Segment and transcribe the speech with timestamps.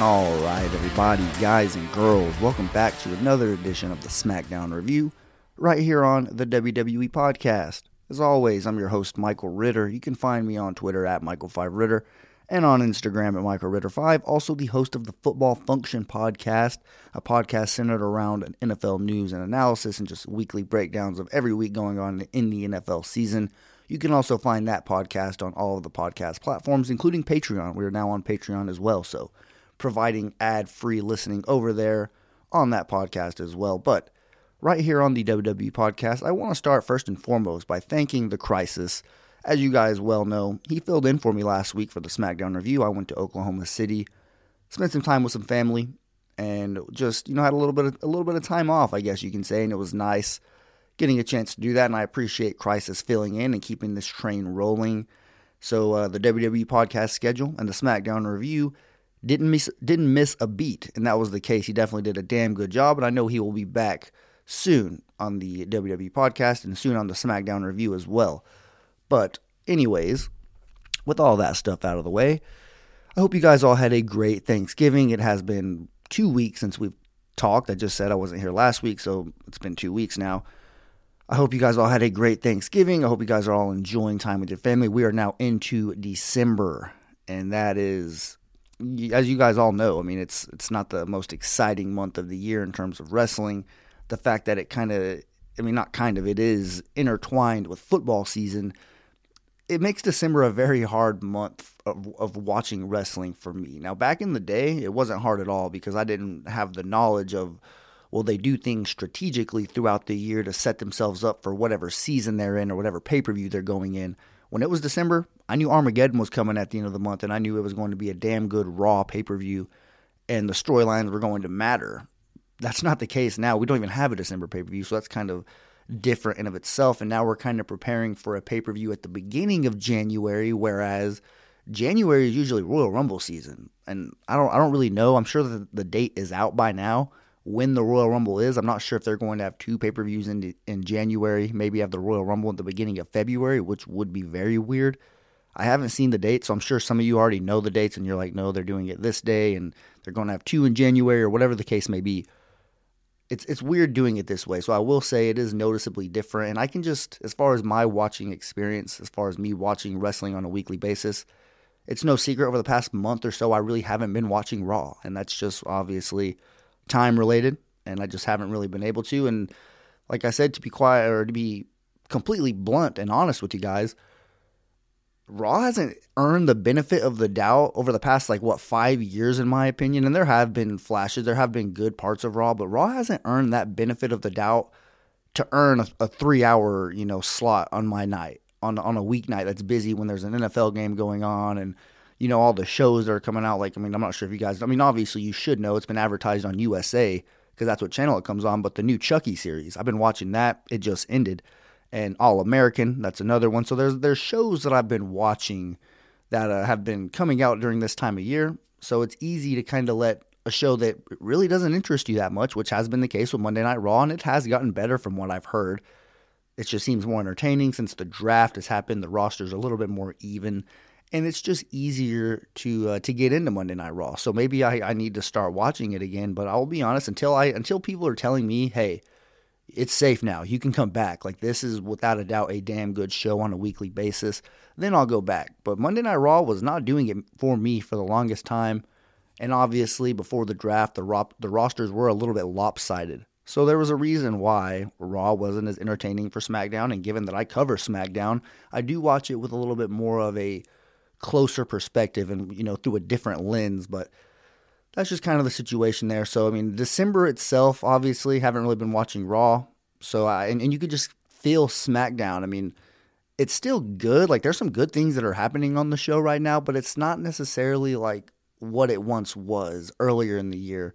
[0.00, 5.12] All right, everybody, guys and girls, welcome back to another edition of the SmackDown Review
[5.58, 7.82] right here on the WWE Podcast.
[8.08, 9.90] As always, I'm your host, Michael Ritter.
[9.90, 12.00] You can find me on Twitter at Michael5Ritter
[12.48, 14.22] and on Instagram at Michael Ritter5.
[14.24, 16.78] Also, the host of the Football Function Podcast,
[17.12, 21.74] a podcast centered around NFL news and analysis and just weekly breakdowns of every week
[21.74, 23.52] going on in the NFL season.
[23.86, 27.74] You can also find that podcast on all of the podcast platforms, including Patreon.
[27.74, 29.30] We are now on Patreon as well, so
[29.80, 32.10] providing ad free listening over there
[32.52, 33.78] on that podcast as well.
[33.78, 34.10] But
[34.60, 38.28] right here on the WWE podcast, I want to start first and foremost by thanking
[38.28, 39.02] The Crisis.
[39.44, 42.54] As you guys well know, he filled in for me last week for the SmackDown
[42.54, 42.82] review.
[42.82, 44.06] I went to Oklahoma City,
[44.68, 45.88] spent some time with some family,
[46.36, 48.92] and just you know had a little bit of, a little bit of time off,
[48.92, 50.40] I guess you can say, and it was nice
[50.98, 51.86] getting a chance to do that.
[51.86, 55.08] And I appreciate Crisis filling in and keeping this train rolling.
[55.58, 58.74] So uh, the WWE podcast schedule and the SmackDown review
[59.24, 61.66] didn't miss didn't miss a beat, and that was the case.
[61.66, 64.12] He definitely did a damn good job, and I know he will be back
[64.46, 68.44] soon on the WWE podcast and soon on the SmackDown review as well.
[69.08, 70.30] But anyways,
[71.04, 72.40] with all that stuff out of the way,
[73.16, 75.10] I hope you guys all had a great Thanksgiving.
[75.10, 76.94] It has been two weeks since we've
[77.36, 77.70] talked.
[77.70, 80.44] I just said I wasn't here last week, so it's been two weeks now.
[81.28, 83.04] I hope you guys all had a great Thanksgiving.
[83.04, 84.88] I hope you guys are all enjoying time with your family.
[84.88, 86.92] We are now into December,
[87.28, 88.36] and that is
[89.12, 92.28] as you guys all know, I mean, it's it's not the most exciting month of
[92.28, 93.64] the year in terms of wrestling.
[94.08, 95.22] The fact that it kind of,
[95.58, 98.72] I mean, not kind of, it is intertwined with football season.
[99.68, 103.78] It makes December a very hard month of, of watching wrestling for me.
[103.78, 106.82] Now, back in the day, it wasn't hard at all because I didn't have the
[106.82, 107.60] knowledge of,
[108.10, 112.36] well, they do things strategically throughout the year to set themselves up for whatever season
[112.36, 114.16] they're in or whatever pay per view they're going in.
[114.48, 117.22] When it was December, I knew Armageddon was coming at the end of the month,
[117.22, 119.68] and I knew it was going to be a damn good Raw pay per view,
[120.28, 122.06] and the storylines were going to matter.
[122.60, 123.56] That's not the case now.
[123.56, 125.44] We don't even have a December pay per view, so that's kind of
[126.00, 127.00] different in of itself.
[127.00, 129.78] And now we're kind of preparing for a pay per view at the beginning of
[129.78, 131.22] January, whereas
[131.70, 135.14] January is usually Royal Rumble season, and I don't I don't really know.
[135.14, 137.12] I'm sure that the date is out by now
[137.44, 138.56] when the Royal Rumble is.
[138.56, 141.50] I'm not sure if they're going to have two pay per views in in January.
[141.52, 144.98] Maybe have the Royal Rumble at the beginning of February, which would be very weird.
[145.56, 147.96] I haven't seen the date, so I'm sure some of you already know the dates,
[147.96, 149.74] and you're like, no, they're doing it this day, and
[150.04, 152.24] they're going to have two in January or whatever the case may be.
[153.30, 156.50] It's it's weird doing it this way, so I will say it is noticeably different.
[156.50, 159.98] And I can just, as far as my watching experience, as far as me watching
[159.98, 161.24] wrestling on a weekly basis,
[161.86, 164.94] it's no secret over the past month or so, I really haven't been watching Raw,
[165.04, 166.38] and that's just obviously
[166.90, 167.56] time related,
[167.86, 169.26] and I just haven't really been able to.
[169.26, 169.50] And
[170.08, 171.66] like I said, to be quiet or to be
[172.08, 173.94] completely blunt and honest with you guys,
[175.26, 179.38] Raw hasn't earned the benefit of the doubt over the past like what five years,
[179.38, 180.04] in my opinion.
[180.04, 183.22] And there have been flashes, there have been good parts of Raw, but Raw hasn't
[183.24, 184.70] earned that benefit of the doubt
[185.34, 189.44] to earn a, a three-hour you know slot on my night on on a weeknight
[189.44, 191.74] that's busy when there's an NFL game going on and
[192.20, 193.58] you know all the shows that are coming out.
[193.58, 194.62] Like I mean, I'm not sure if you guys.
[194.62, 198.18] I mean, obviously you should know it's been advertised on USA because that's what channel
[198.18, 198.62] it comes on.
[198.62, 200.62] But the new Chucky series, I've been watching that.
[200.70, 201.42] It just ended
[201.90, 203.02] and All American.
[203.02, 203.64] That's another one.
[203.64, 205.78] So there's there's shows that I've been watching
[206.30, 208.56] that uh, have been coming out during this time of year.
[208.80, 212.32] So it's easy to kind of let a show that really doesn't interest you that
[212.32, 214.96] much, which has been the case with Monday Night Raw, and it has gotten better
[214.96, 215.82] from what I've heard.
[216.56, 219.02] It just seems more entertaining since the draft has happened.
[219.02, 220.64] The roster's a little bit more even,
[221.12, 224.14] and it's just easier to uh, to get into Monday Night Raw.
[224.14, 226.34] So maybe I, I need to start watching it again.
[226.34, 229.02] But I'll be honest, until I until people are telling me, hey,
[229.68, 230.42] it's safe now.
[230.42, 231.24] You can come back.
[231.24, 234.42] Like this is without a doubt a damn good show on a weekly basis.
[234.76, 235.54] Then I'll go back.
[235.64, 238.84] But Monday Night Raw was not doing it for me for the longest time.
[239.38, 243.24] And obviously, before the draft, the the rosters were a little bit lopsided.
[243.46, 246.92] So there was a reason why Raw wasn't as entertaining for SmackDown.
[246.92, 250.20] And given that I cover SmackDown, I do watch it with a little bit more
[250.20, 250.62] of a
[251.20, 253.86] closer perspective and you know through a different lens.
[253.86, 254.08] But
[254.94, 256.24] that's just kind of the situation there.
[256.24, 259.66] So I mean, December itself, obviously, haven't really been watching Raw.
[260.00, 262.42] So I and, and you could just feel SmackDown.
[262.42, 262.74] I mean,
[263.38, 264.28] it's still good.
[264.28, 266.96] Like there's some good things that are happening on the show right now, but it's
[266.96, 270.94] not necessarily like what it once was earlier in the year.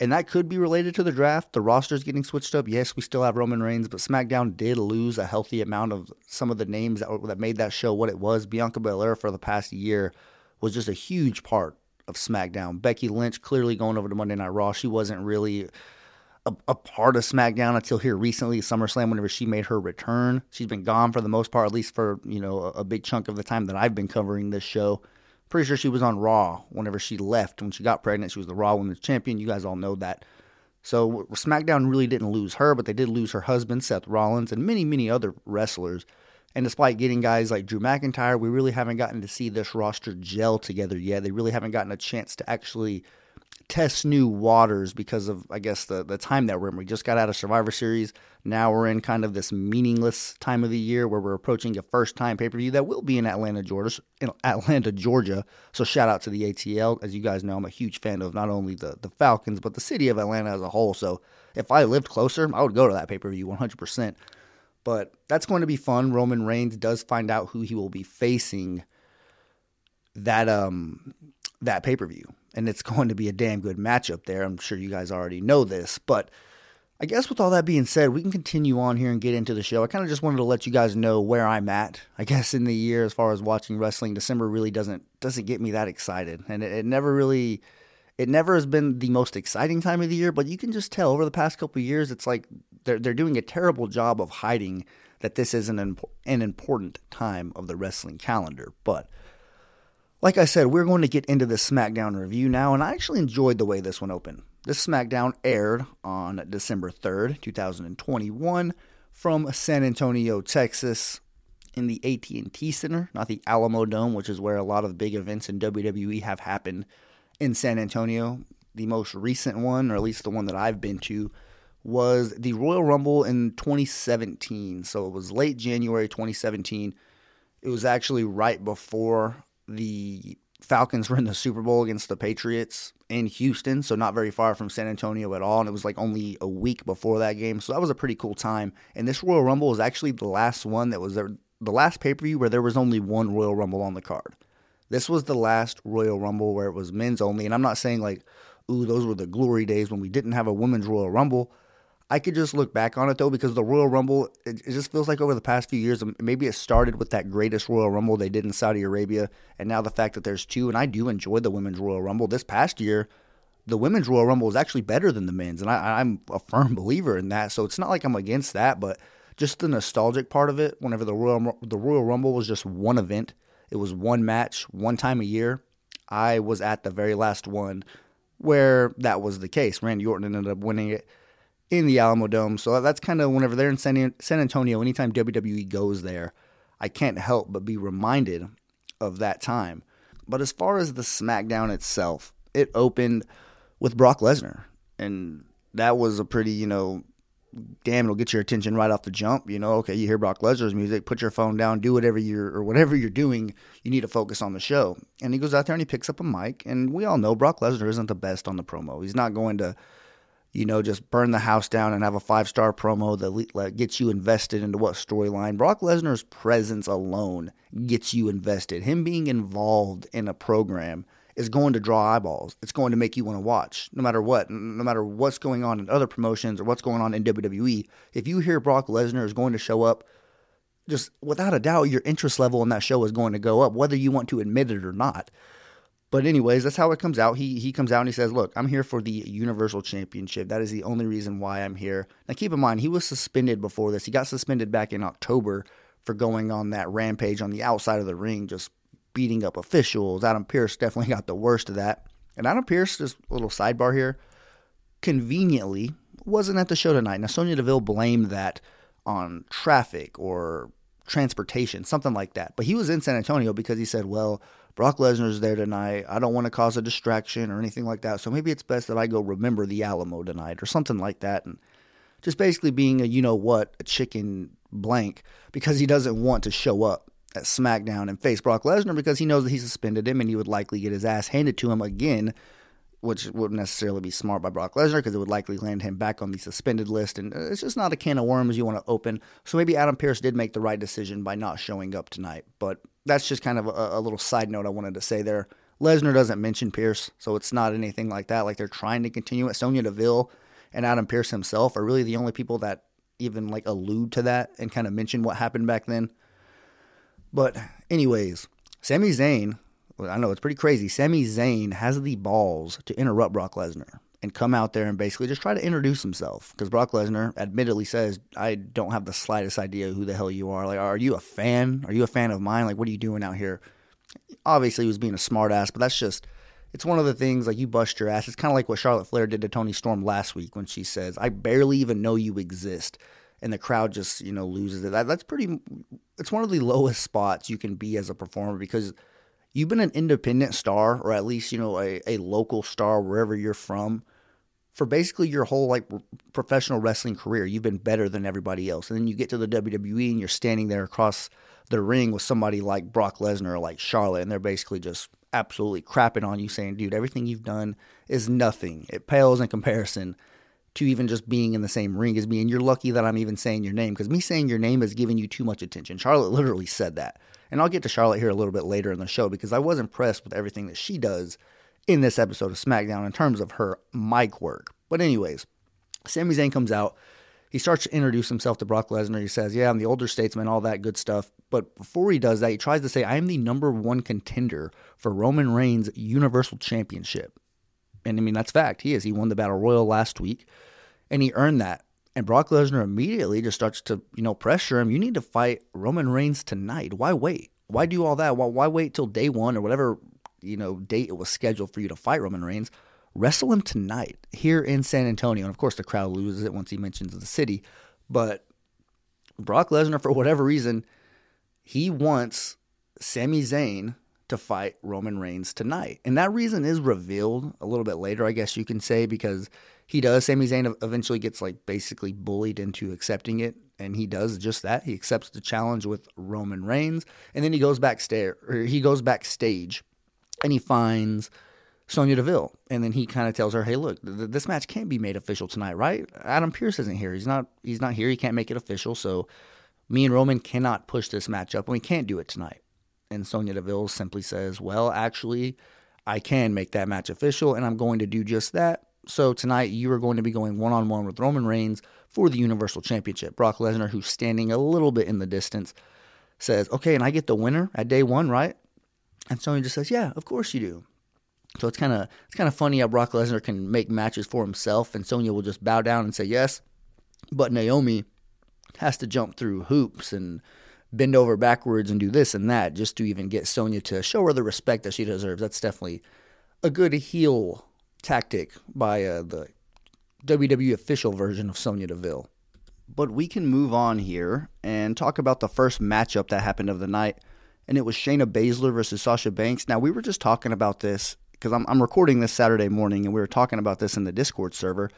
[0.00, 1.52] And that could be related to the draft.
[1.52, 2.66] The roster's getting switched up.
[2.66, 6.50] Yes, we still have Roman Reigns, but SmackDown did lose a healthy amount of some
[6.50, 8.46] of the names that, that made that show what it was.
[8.46, 10.14] Bianca Belair for the past year
[10.62, 11.76] was just a huge part
[12.08, 12.80] of SmackDown.
[12.80, 14.72] Becky Lynch clearly going over to Monday Night Raw.
[14.72, 15.68] She wasn't really
[16.46, 20.42] a, a, part of SmackDown until here recently, SummerSlam, whenever she made her return.
[20.50, 23.04] She's been gone for the most part, at least for you know a, a big
[23.04, 25.02] chunk of the time that I've been covering this show.
[25.50, 27.60] Pretty sure she was on Raw whenever she left.
[27.60, 29.36] When she got pregnant, she was the Raw Women's Champion.
[29.36, 30.24] You guys all know that.
[30.82, 34.64] So SmackDown really didn't lose her, but they did lose her husband, Seth Rollins, and
[34.64, 36.06] many, many other wrestlers.
[36.54, 40.14] And despite getting guys like Drew McIntyre, we really haven't gotten to see this roster
[40.14, 41.22] gel together yet.
[41.22, 43.04] They really haven't gotten a chance to actually
[43.70, 46.76] test new waters because of I guess the the time that we're in.
[46.76, 48.12] We just got out of Survivor Series.
[48.44, 51.82] Now we're in kind of this meaningless time of the year where we're approaching a
[51.82, 54.02] first time pay per view that will be in Atlanta, Georgia.
[54.20, 55.44] In Atlanta, Georgia.
[55.72, 57.02] So shout out to the ATL.
[57.02, 59.74] As you guys know, I'm a huge fan of not only the the Falcons but
[59.74, 60.92] the city of Atlanta as a whole.
[60.92, 61.22] So
[61.54, 63.78] if I lived closer, I would go to that pay per view 100.
[63.78, 64.16] percent
[64.82, 66.12] But that's going to be fun.
[66.12, 68.82] Roman Reigns does find out who he will be facing
[70.16, 71.14] that um
[71.62, 72.24] that pay per view
[72.54, 74.42] and it's going to be a damn good matchup there.
[74.42, 76.30] I'm sure you guys already know this, but
[77.02, 79.54] I guess with all that being said, we can continue on here and get into
[79.54, 79.82] the show.
[79.82, 82.00] I kind of just wanted to let you guys know where I'm at.
[82.18, 85.60] I guess in the year as far as watching wrestling, December really doesn't doesn't get
[85.60, 87.62] me that excited, and it, it never really.
[88.18, 90.92] It never has been the most exciting time of the year, but you can just
[90.92, 92.46] tell over the past couple years, it's like
[92.84, 94.84] they're they're doing a terrible job of hiding
[95.20, 95.78] that this is an
[96.26, 98.74] an important time of the wrestling calendar.
[98.84, 99.08] But
[100.22, 103.20] like I said, we're going to get into the SmackDown review now, and I actually
[103.20, 104.42] enjoyed the way this one opened.
[104.66, 108.74] This SmackDown aired on December 3rd, 2021,
[109.10, 111.20] from San Antonio, Texas,
[111.74, 115.14] in the AT&T Center, not the Alamo Dome, which is where a lot of big
[115.14, 116.84] events in WWE have happened
[117.38, 118.40] in San Antonio.
[118.74, 121.30] The most recent one, or at least the one that I've been to,
[121.82, 124.84] was the Royal Rumble in 2017.
[124.84, 126.94] So it was late January 2017.
[127.62, 132.92] It was actually right before the Falcons were in the Super Bowl against the Patriots
[133.08, 135.60] in Houston, so not very far from San Antonio at all.
[135.60, 138.14] And it was like only a week before that game, so that was a pretty
[138.14, 138.72] cool time.
[138.94, 141.30] And this Royal Rumble was actually the last one that was there,
[141.60, 144.34] the last pay per view where there was only one Royal Rumble on the card.
[144.90, 148.00] This was the last Royal Rumble where it was men's only, and I'm not saying
[148.00, 148.24] like,
[148.70, 151.52] ooh, those were the glory days when we didn't have a women's Royal Rumble.
[152.12, 154.90] I could just look back on it though because the Royal Rumble, it, it, just
[154.90, 158.16] feels like over the past few years, maybe it started with that greatest Royal Rumble
[158.16, 159.30] they did in Saudi Arabia,
[159.60, 162.26] and now the fact that there's two, and I do enjoy the women's Royal Rumble.
[162.26, 163.08] This past year,
[163.64, 166.74] the women's Royal Rumble was actually better than the men's, and I, I'm a firm
[166.74, 167.52] believer in that.
[167.52, 168.98] So it's not like I'm against that, but
[169.36, 170.76] just the nostalgic part of it.
[170.80, 173.34] Whenever the Royal the Royal Rumble was just one event,
[173.70, 175.62] it was one match, one time a year.
[176.08, 177.84] I was at the very last one
[178.38, 179.80] where that was the case.
[179.80, 181.06] Randy Orton ended up winning it
[181.70, 182.58] in the Alamo Dome.
[182.58, 186.32] So that's kind of whenever they're in San, San Antonio, anytime WWE goes there,
[186.80, 188.48] I can't help but be reminded
[189.00, 189.82] of that time.
[190.26, 193.24] But as far as the SmackDown itself, it opened
[193.78, 194.64] with Brock Lesnar.
[194.98, 195.44] And
[195.74, 197.04] that was a pretty, you know,
[197.84, 199.50] damn, it'll get your attention right off the jump.
[199.50, 202.46] You know, okay, you hear Brock Lesnar's music, put your phone down, do whatever you're
[202.54, 204.96] or whatever you're doing, you need to focus on the show.
[205.22, 207.34] And he goes out there and he picks up a mic, and we all know
[207.34, 209.02] Brock Lesnar isn't the best on the promo.
[209.02, 209.74] He's not going to
[210.52, 214.00] you know, just burn the house down and have a five star promo that gets
[214.00, 215.56] you invested into what storyline.
[215.56, 217.52] Brock Lesnar's presence alone
[217.86, 218.82] gets you invested.
[218.82, 221.04] Him being involved in a program
[221.36, 222.56] is going to draw eyeballs.
[222.62, 225.64] It's going to make you want to watch, no matter what, no matter what's going
[225.64, 227.86] on in other promotions or what's going on in WWE.
[228.12, 230.04] If you hear Brock Lesnar is going to show up,
[230.88, 233.72] just without a doubt, your interest level in that show is going to go up,
[233.72, 235.30] whether you want to admit it or not.
[236.10, 237.34] But anyways, that's how it comes out.
[237.38, 240.48] He he comes out and he says, "Look, I'm here for the Universal Championship.
[240.48, 243.60] That is the only reason why I'm here." Now keep in mind, he was suspended
[243.60, 244.06] before this.
[244.06, 245.64] He got suspended back in October
[246.04, 248.70] for going on that rampage on the outside of the ring, just
[249.14, 250.24] beating up officials.
[250.24, 252.06] Adam Pearce definitely got the worst of that.
[252.36, 254.18] And Adam Pearce, just a little sidebar here,
[255.02, 257.20] conveniently wasn't at the show tonight.
[257.20, 258.60] Now Sonya Deville blamed that
[259.06, 260.72] on traffic or
[261.06, 262.54] transportation, something like that.
[262.56, 264.42] But he was in San Antonio because he said, "Well."
[264.74, 266.04] Brock Lesnar's there tonight.
[266.08, 268.20] I don't want to cause a distraction or anything like that.
[268.20, 271.44] So maybe it's best that I go remember the Alamo tonight or something like that.
[271.44, 271.58] And
[272.22, 275.22] just basically being a you know what, a chicken blank
[275.52, 279.26] because he doesn't want to show up at SmackDown and face Brock Lesnar because he
[279.26, 281.80] knows that he suspended him and he would likely get his ass handed to him
[281.80, 282.34] again,
[283.00, 286.20] which wouldn't necessarily be smart by Brock Lesnar because it would likely land him back
[286.20, 287.18] on the suspended list.
[287.18, 289.20] And uh, it's just not a can of worms you want to open.
[289.44, 292.44] So maybe Adam Pearce did make the right decision by not showing up tonight.
[292.58, 295.48] But that's just kind of a, a little side note I wanted to say there.
[295.80, 298.42] Lesnar doesn't mention Pearce, so it's not anything like that.
[298.42, 299.54] Like they're trying to continue it.
[299.54, 300.30] Sonya Deville
[300.74, 302.84] and Adam Pearce himself are really the only people that
[303.18, 306.10] even like allude to that and kind of mention what happened back then.
[307.32, 307.56] But
[307.88, 308.46] anyways,
[308.82, 309.58] Sami Zayn,
[310.08, 310.88] I know it's pretty crazy.
[310.88, 315.26] Sami Zayn has the balls to interrupt Brock Lesnar and come out there and basically
[315.26, 319.58] just try to introduce himself because Brock Lesnar admittedly says, "I don't have the slightest
[319.58, 320.66] idea who the hell you are.
[320.66, 321.84] Like, are you a fan?
[321.86, 322.66] Are you a fan of mine?
[322.66, 323.60] Like, what are you doing out here?"
[324.44, 326.26] Obviously, he was being a smartass, but that's just
[326.72, 328.28] it's one of the things like you bust your ass.
[328.28, 330.84] It's kind of like what Charlotte Flair did to Toni Storm last week when she
[330.84, 332.98] says, "I barely even know you exist,"
[333.42, 334.92] and the crowd just you know loses it.
[334.92, 335.60] That, that's pretty.
[336.18, 338.92] It's one of the lowest spots you can be as a performer because
[339.52, 343.34] you've been an independent star or at least you know a, a local star wherever
[343.34, 344.02] you're from
[344.72, 345.84] for basically your whole like
[346.32, 347.44] professional wrestling career.
[347.44, 350.28] You've been better than everybody else, and then you get to the WWE and you're
[350.28, 351.28] standing there across
[351.70, 355.82] the ring with somebody like Brock Lesnar or like Charlotte, and they're basically just absolutely
[355.82, 357.76] crapping on you, saying, "Dude, everything you've done
[358.08, 358.86] is nothing.
[358.88, 360.16] It pales in comparison."
[360.74, 363.18] To even just being in the same ring as me, and you're lucky that I'm
[363.18, 365.98] even saying your name because me saying your name is giving you too much attention.
[365.98, 367.20] Charlotte literally said that.
[367.50, 369.58] And I'll get to Charlotte here a little bit later in the show because I
[369.58, 371.38] was impressed with everything that she does
[371.88, 374.72] in this episode of SmackDown in terms of her mic work.
[374.88, 375.46] But, anyways,
[376.06, 376.96] Sami Zayn comes out.
[377.50, 379.20] He starts to introduce himself to Brock Lesnar.
[379.20, 381.32] He says, Yeah, I'm the older statesman, all that good stuff.
[381.50, 384.70] But before he does that, he tries to say, I am the number one contender
[384.96, 387.39] for Roman Reigns' Universal Championship.
[388.04, 388.82] And I mean, that's fact.
[388.82, 389.02] He is.
[389.02, 390.46] He won the Battle Royal last week,
[391.10, 391.84] and he earned that.
[392.16, 394.90] And Brock Lesnar immediately just starts to, you know, pressure him.
[394.90, 396.94] You need to fight Roman Reigns tonight.
[396.94, 397.50] Why wait?
[397.68, 398.36] Why do all that?
[398.36, 399.98] Why, why wait till day one or whatever,
[400.40, 402.70] you know, date it was scheduled for you to fight Roman Reigns?
[403.14, 405.44] Wrestle him tonight here in San Antonio.
[405.44, 407.62] And of course, the crowd loses it once he mentions the city.
[408.08, 408.44] But
[409.38, 410.84] Brock Lesnar, for whatever reason,
[411.62, 412.56] he wants
[413.00, 413.94] Sami Zayn
[414.30, 416.00] to fight Roman Reigns tonight.
[416.04, 419.50] And that reason is revealed a little bit later, I guess you can say, because
[419.86, 420.24] he does.
[420.24, 424.84] Sami Zayn eventually gets like basically bullied into accepting it, and he does just that.
[424.84, 428.34] He accepts the challenge with Roman Reigns, and then he goes backstage.
[428.50, 429.82] He goes backstage,
[430.42, 431.30] and he finds
[431.88, 434.88] Sonya Deville, and then he kind of tells her, "Hey, look, th- this match can't
[434.88, 436.08] be made official tonight, right?
[436.22, 437.12] Adam Pearce isn't here.
[437.12, 437.46] He's not.
[437.64, 438.08] He's not here.
[438.08, 438.94] He can't make it official.
[438.94, 439.26] So,
[439.88, 442.62] me and Roman cannot push this match up, and we can't do it tonight."
[443.12, 445.56] And Sonya Deville simply says, Well, actually,
[446.06, 448.84] I can make that match official, and I'm going to do just that.
[449.08, 452.28] So tonight, you are going to be going one on one with Roman Reigns for
[452.28, 453.34] the Universal Championship.
[453.34, 455.74] Brock Lesnar, who's standing a little bit in the distance,
[456.38, 458.56] says, Okay, and I get the winner at day one, right?
[459.28, 460.84] And Sonya just says, Yeah, of course you do.
[461.58, 464.44] So it's kind of it's kind of funny how Brock Lesnar can make matches for
[464.44, 466.60] himself, and Sonya will just bow down and say yes,
[467.32, 468.04] but Naomi
[468.78, 470.40] has to jump through hoops and
[470.92, 474.24] bend over backwards and do this and that just to even get Sonya to show
[474.24, 475.40] her the respect that she deserves.
[475.40, 476.02] That's definitely
[476.62, 477.66] a good heel
[478.02, 479.48] tactic by uh, the
[480.26, 482.28] WWE official version of Sonya Deville.
[482.92, 486.80] But we can move on here and talk about the first matchup that happened of
[486.80, 487.18] the night,
[487.68, 489.68] and it was Shayna Baszler versus Sasha Banks.
[489.68, 493.14] Now, we were just talking about this because I'm, I'm recording this Saturday morning, and
[493.14, 494.90] we were talking about this in the Discord server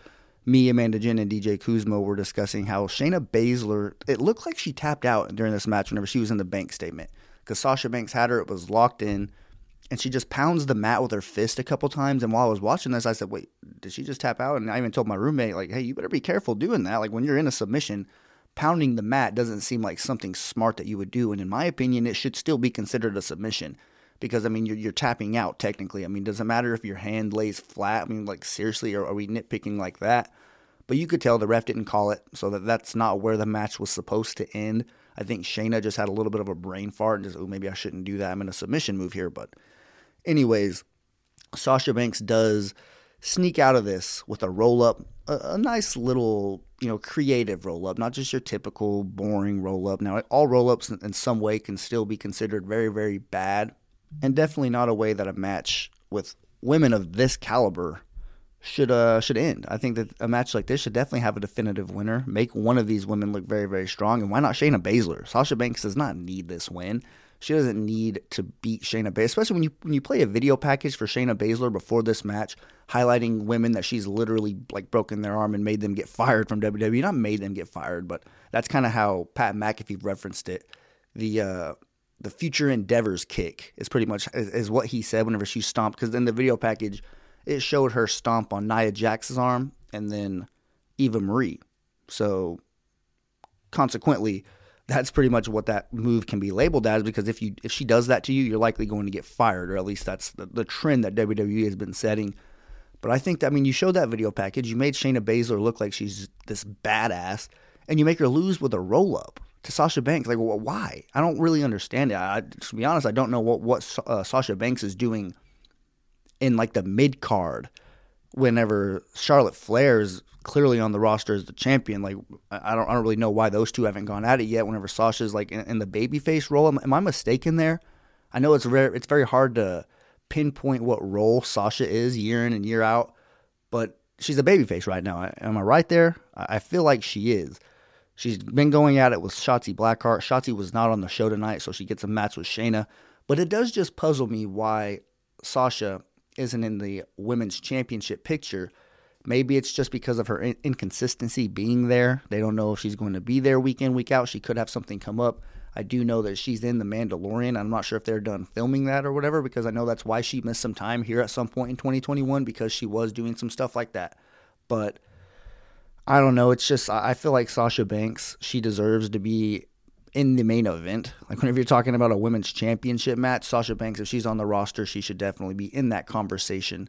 [0.45, 4.73] me, Amanda Jin, and DJ Kuzmo were discussing how Shayna Baszler, it looked like she
[4.73, 7.11] tapped out during this match whenever she was in the bank statement.
[7.41, 9.31] Because Sasha Banks had her, it was locked in,
[9.91, 12.23] and she just pounds the mat with her fist a couple times.
[12.23, 14.57] And while I was watching this, I said, wait, did she just tap out?
[14.57, 16.97] And I even told my roommate, like, hey, you better be careful doing that.
[16.97, 18.07] Like, when you're in a submission,
[18.55, 21.33] pounding the mat doesn't seem like something smart that you would do.
[21.33, 23.77] And in my opinion, it should still be considered a submission
[24.23, 26.05] because I mean you're, you're tapping out technically.
[26.05, 28.05] I mean, does it matter if your hand lays flat?
[28.05, 30.33] I mean, like seriously, are, are we nitpicking like that?
[30.87, 33.47] But you could tell the ref didn't call it, so that that's not where the
[33.47, 34.85] match was supposed to end.
[35.17, 37.47] I think Shayna just had a little bit of a brain fart and just, oh,
[37.47, 38.31] maybe I shouldn't do that.
[38.31, 39.31] I'm in a submission move here.
[39.31, 39.51] But,
[40.25, 40.85] anyways,
[41.55, 42.75] Sasha Banks does
[43.21, 47.65] sneak out of this with a roll up, a, a nice little, you know, creative
[47.65, 50.01] roll up, not just your typical boring roll up.
[50.01, 53.75] Now, all roll ups in, in some way can still be considered very, very bad,
[54.21, 58.03] and definitely not a way that a match with women of this caliber
[58.61, 59.67] should uh should end.
[59.69, 62.25] I think that a match like this should definitely have a definitive winner.
[62.27, 65.27] Make one of these women look very very strong, and why not Shayna Baszler?
[65.27, 67.03] Sasha Banks does not need this win.
[67.41, 70.57] She doesn't need to beat Shayna Baszler, especially when you when you play a video
[70.57, 72.55] package for Shayna Baszler before this match,
[72.89, 76.61] highlighting women that she's literally like broken their arm and made them get fired from
[76.61, 77.03] WWE.
[77.03, 80.71] Not made them get fired, but that's kind of how Pat McAfee referenced it.
[81.17, 81.75] The uh,
[82.23, 85.99] the future endeavors kick is pretty much is, is what he said whenever she stomped.
[85.99, 87.03] Because in the video package,
[87.47, 90.49] it showed her stomp on Nia Jax's arm and then
[90.99, 91.61] Eva Marie.
[92.09, 92.61] So
[93.71, 94.45] consequently,
[94.87, 97.85] that's pretty much what that move can be labeled as because if you if she
[97.85, 100.47] does that to you, you're likely going to get fired, or at least that's the,
[100.47, 102.35] the trend that WWE has been setting.
[103.01, 105.61] But I think that I mean you showed that video package, you made Shayna Baszler
[105.61, 107.49] look like she's this badass,
[107.89, 110.29] and you make her lose with a roll up to Sasha Banks.
[110.29, 111.05] Like, well, why?
[111.15, 112.17] I don't really understand it.
[112.17, 115.35] I, to be honest, I don't know what what uh, Sasha Banks is doing
[116.41, 117.69] in like the mid card
[118.33, 122.03] whenever Charlotte Flair is clearly on the roster as the champion.
[122.03, 122.17] Like
[122.51, 124.67] I don't I don't really know why those two haven't gone at it yet.
[124.67, 127.81] Whenever Sasha's like in, in the babyface role, am, am, I mistaken there?
[128.33, 129.87] I know it's very it's very hard to
[130.29, 133.15] pinpoint what role Sasha is year in and year out,
[133.71, 135.31] but she's a babyface right now.
[135.41, 136.17] Am I right there?
[136.35, 137.61] I feel like she is.
[138.15, 140.21] She's been going at it with Shotzi Blackheart.
[140.21, 142.87] Shotzi was not on the show tonight, so she gets a match with Shayna.
[143.27, 145.01] But it does just puzzle me why
[145.43, 146.03] Sasha
[146.37, 148.71] isn't in the women's championship picture.
[149.25, 152.23] Maybe it's just because of her in- inconsistency being there.
[152.29, 154.29] They don't know if she's going to be there week in, week out.
[154.29, 155.41] She could have something come up.
[155.75, 157.59] I do know that she's in The Mandalorian.
[157.59, 160.21] I'm not sure if they're done filming that or whatever, because I know that's why
[160.21, 163.49] she missed some time here at some point in 2021 because she was doing some
[163.49, 164.19] stuff like that.
[164.69, 164.99] But
[166.07, 166.51] I don't know.
[166.51, 169.67] It's just, I feel like Sasha Banks, she deserves to be
[170.13, 171.15] in the main event.
[171.29, 174.47] Like whenever you're talking about a women's championship match, Sasha Banks, if she's on the
[174.47, 176.89] roster, she should definitely be in that conversation.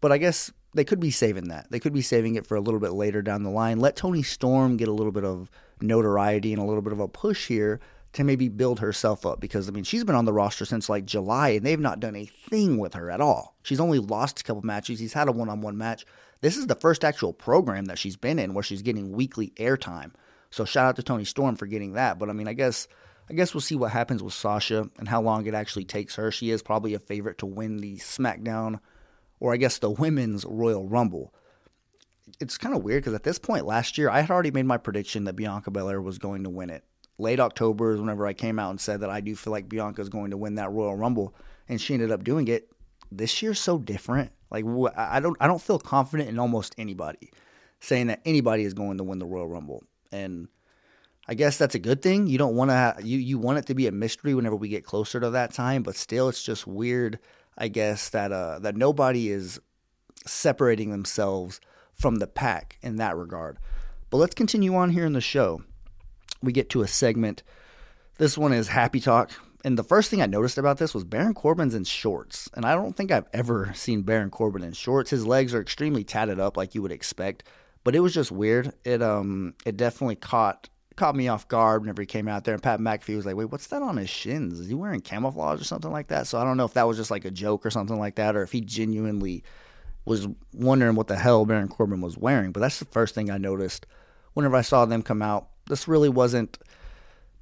[0.00, 1.70] But I guess they could be saving that.
[1.70, 3.80] They could be saving it for a little bit later down the line.
[3.80, 5.50] Let Toni Storm get a little bit of
[5.80, 7.80] notoriety and a little bit of a push here
[8.12, 11.04] to maybe build herself up because I mean she's been on the roster since like
[11.04, 13.56] July and they've not done a thing with her at all.
[13.62, 14.98] She's only lost a couple matches.
[14.98, 16.04] He's had a one-on-one match.
[16.40, 20.12] This is the first actual program that she's been in where she's getting weekly airtime.
[20.50, 22.18] So shout out to Toni Storm for getting that.
[22.18, 22.88] But I mean, I guess
[23.28, 26.32] I guess we'll see what happens with Sasha and how long it actually takes her.
[26.32, 28.80] She is probably a favorite to win the SmackDown
[29.38, 31.32] or I guess the Women's Royal Rumble.
[32.40, 34.78] It's kind of weird because at this point last year, I had already made my
[34.78, 36.84] prediction that Bianca Belair was going to win it.
[37.18, 40.00] Late October is whenever I came out and said that I do feel like Bianca
[40.00, 41.34] is going to win that Royal Rumble,
[41.68, 42.70] and she ended up doing it.
[43.10, 44.30] This year's so different.
[44.50, 44.64] Like
[44.96, 47.30] I don't, I don't feel confident in almost anybody
[47.80, 50.48] saying that anybody is going to win the Royal Rumble and
[51.28, 52.26] I guess that's a good thing.
[52.26, 54.84] You don't want to you you want it to be a mystery whenever we get
[54.84, 57.20] closer to that time, but still it's just weird,
[57.56, 59.60] I guess that uh that nobody is
[60.26, 61.60] separating themselves
[61.94, 63.58] from the pack in that regard.
[64.10, 65.62] But let's continue on here in the show.
[66.42, 67.44] We get to a segment.
[68.18, 69.30] This one is Happy Talk.
[69.64, 72.48] And the first thing I noticed about this was Baron Corbin's in shorts.
[72.54, 75.10] And I don't think I've ever seen Baron Corbin in shorts.
[75.10, 77.44] His legs are extremely tatted up like you would expect
[77.84, 78.72] but it was just weird.
[78.84, 82.54] It um it definitely caught caught me off guard whenever he came out there.
[82.54, 84.60] And Pat McAfee was like, "Wait, what's that on his shins?
[84.60, 86.96] Is he wearing camouflage or something like that?" So I don't know if that was
[86.96, 89.42] just like a joke or something like that, or if he genuinely
[90.04, 92.52] was wondering what the hell Baron Corbin was wearing.
[92.52, 93.86] But that's the first thing I noticed
[94.34, 95.48] whenever I saw them come out.
[95.66, 96.58] This really wasn't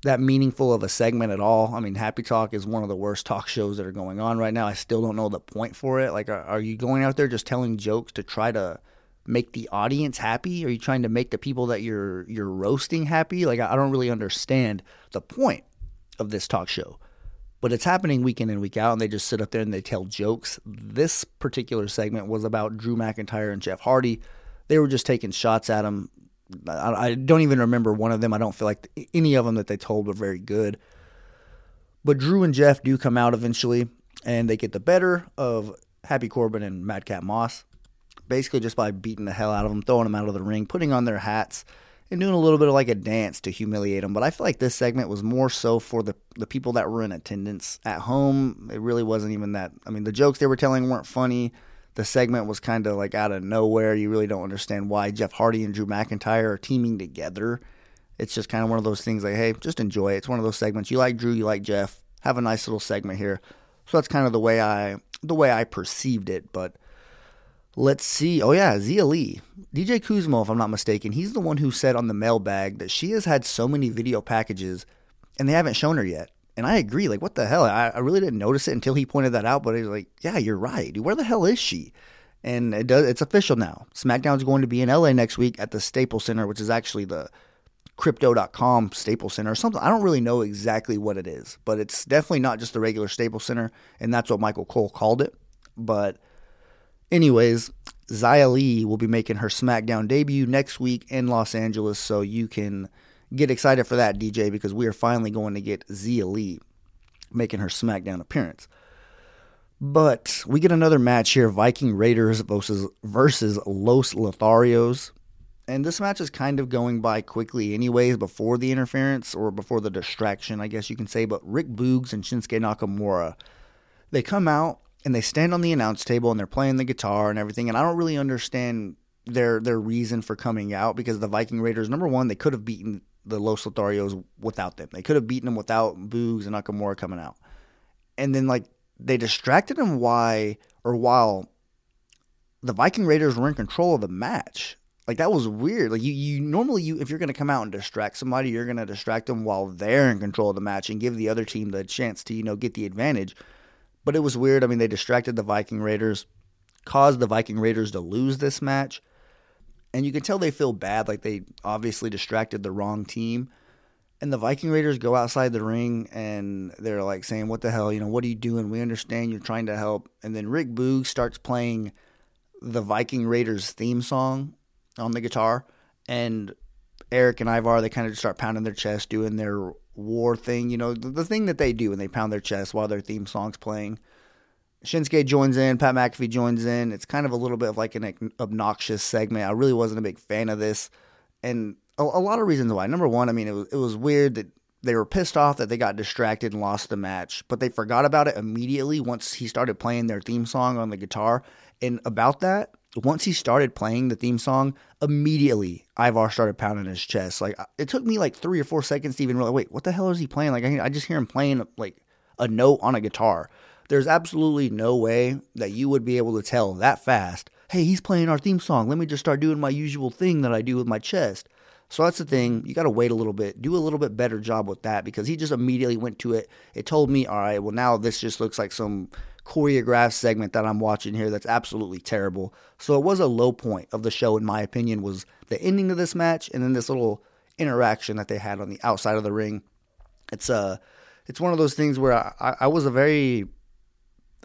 [0.02, 1.74] that meaningful of a segment at all.
[1.74, 4.38] I mean, Happy Talk is one of the worst talk shows that are going on
[4.38, 4.66] right now.
[4.66, 6.12] I still don't know the point for it.
[6.12, 8.78] Like, are, are you going out there just telling jokes to try to
[9.28, 10.64] make the audience happy?
[10.64, 13.46] Are you trying to make the people that you're you're roasting happy?
[13.46, 14.82] Like I don't really understand
[15.12, 15.64] the point
[16.18, 16.98] of this talk show.
[17.61, 19.74] But it's happening week in and week out, and they just sit up there and
[19.74, 20.61] they tell jokes.
[20.64, 24.20] This particular segment was about Drew McIntyre and Jeff Hardy.
[24.68, 26.08] They were just taking shots at him.
[26.68, 28.32] I, I don't even remember one of them.
[28.32, 30.78] I don't feel like any of them that they told were very good.
[32.04, 33.88] But Drew and Jeff do come out eventually,
[34.24, 37.64] and they get the better of Happy Corbin and Madcap Moss
[38.28, 40.66] basically just by beating the hell out of them, throwing them out of the ring,
[40.66, 41.64] putting on their hats,
[42.11, 44.12] and doing a little bit of like a dance to humiliate them.
[44.12, 47.02] But I feel like this segment was more so for the the people that were
[47.02, 48.70] in attendance at home.
[48.72, 49.72] It really wasn't even that.
[49.87, 51.52] I mean, the jokes they were telling weren't funny.
[51.98, 53.92] The segment was kind of like out of nowhere.
[53.92, 57.61] You really don't understand why Jeff Hardy and Drew McIntyre are teaming together.
[58.18, 60.18] It's just kind of one of those things like, hey, just enjoy it.
[60.18, 60.92] It's one of those segments.
[60.92, 62.00] You like Drew, you like Jeff.
[62.20, 63.40] Have a nice little segment here.
[63.87, 66.52] So that's kind of the way I the way I perceived it.
[66.52, 66.76] But
[67.74, 68.42] Let's see.
[68.42, 69.40] Oh, yeah, Xia Li.
[69.74, 72.90] DJ Kuzmo, if I'm not mistaken, he's the one who said on the mailbag that
[72.90, 74.84] she has had so many video packages
[75.38, 76.30] and they haven't shown her yet.
[76.59, 77.09] And I agree.
[77.09, 77.64] Like, what the hell?
[77.64, 79.62] I, I really didn't notice it until he pointed that out.
[79.62, 80.99] But he's like, yeah, you're right.
[80.99, 81.92] Where the hell is she?
[82.44, 83.87] And it does, it's official now.
[83.94, 87.05] SmackDown's going to be in LA next week at the Staples Center, which is actually
[87.05, 87.31] the
[87.97, 89.81] crypto.com Staples Center or something.
[89.81, 93.09] I don't really know exactly what it is, but it's definitely not just the regular
[93.09, 93.71] Staples Center.
[93.99, 95.35] And that's what Michael Cole called it.
[95.77, 96.18] But
[97.11, 97.71] Anyways,
[98.09, 102.49] Xia Li will be making her SmackDown debut next week in Los Angeles, so you
[102.49, 102.88] can
[103.34, 106.60] get excited for that, DJ, because we are finally going to get Xia Li
[107.32, 108.68] making her SmackDown appearance.
[109.80, 115.12] But we get another match here Viking Raiders versus, versus Los Lotharios.
[115.68, 119.80] And this match is kind of going by quickly, anyways, before the interference or before
[119.80, 121.26] the distraction, I guess you can say.
[121.26, 123.34] But Rick Boogs and Shinsuke Nakamura,
[124.10, 127.28] they come out and they stand on the announce table and they're playing the guitar
[127.30, 127.68] and everything.
[127.68, 131.90] And I don't really understand their their reason for coming out because the Viking Raiders,
[131.90, 134.88] number one, they could have beaten the Los Lotharios without them.
[134.92, 137.36] They could have beaten them without Boogs and Nakamura coming out.
[138.16, 138.64] And then like
[138.98, 141.48] they distracted them why or while
[142.62, 144.76] the Viking Raiders were in control of the match.
[145.06, 145.90] Like that was weird.
[145.90, 148.86] Like you, you normally you if you're gonna come out and distract somebody, you're gonna
[148.86, 151.84] distract them while they're in control of the match and give the other team the
[151.84, 153.34] chance to you know get the advantage.
[154.04, 154.64] But it was weird.
[154.64, 156.26] I mean, they distracted the Viking Raiders,
[156.84, 159.02] caused the Viking Raiders to lose this match,
[159.92, 161.09] and you can tell they feel bad.
[161.09, 163.51] Like they obviously distracted the wrong team.
[164.20, 167.92] And the Viking Raiders go outside the ring and they're like saying, "What the hell?
[167.92, 168.68] You know, what are you doing?
[168.68, 171.92] We understand you're trying to help." And then Rick Boog starts playing
[172.61, 174.55] the Viking Raiders theme song
[174.98, 175.64] on the guitar,
[176.09, 176.53] and
[177.12, 180.79] Erik and Ivar they kind of start pounding their chest, doing their war thing, you
[180.79, 183.27] know, the, the thing that they do when they pound their chest while their theme
[183.27, 183.98] song's playing.
[184.84, 186.92] Shinsuke joins in, Pat McAfee joins in.
[186.92, 189.48] It's kind of a little bit of like an obnoxious segment.
[189.48, 190.90] I really wasn't a big fan of this,
[191.42, 192.86] and a, a lot of reasons why.
[192.86, 194.46] Number one, I mean, it was, it was weird that
[194.82, 198.04] they were pissed off that they got distracted and lost the match, but they forgot
[198.04, 201.42] about it immediately once he started playing their theme song on the guitar.
[201.82, 207.00] And about that, once he started playing the theme song, immediately Ivar started pounding his
[207.02, 207.40] chest.
[207.40, 209.84] Like uh, it took me like three or four seconds to even realize, wait, what
[209.84, 210.52] the hell is he playing?
[210.52, 212.00] Like I, I just hear him playing like
[212.38, 213.50] a note on a guitar.
[213.88, 217.51] There's absolutely no way that you would be able to tell that fast.
[217.70, 218.88] Hey, he's playing our theme song.
[218.88, 221.48] Let me just start doing my usual thing that I do with my chest.
[221.90, 222.64] So that's the thing.
[222.66, 225.05] You got to wait a little bit, do a little bit better job with that
[225.05, 226.51] because he just immediately went to it.
[226.74, 229.09] It told me, all right, well, now this just looks like some
[229.46, 232.53] choreographed segment that I'm watching here that's absolutely terrible.
[232.77, 235.90] So it was a low point of the show, in my opinion, was the ending
[235.90, 237.22] of this match and then this little
[237.57, 239.62] interaction that they had on the outside of the ring.
[240.31, 240.77] It's a, uh,
[241.27, 243.46] it's one of those things where I, I was a very,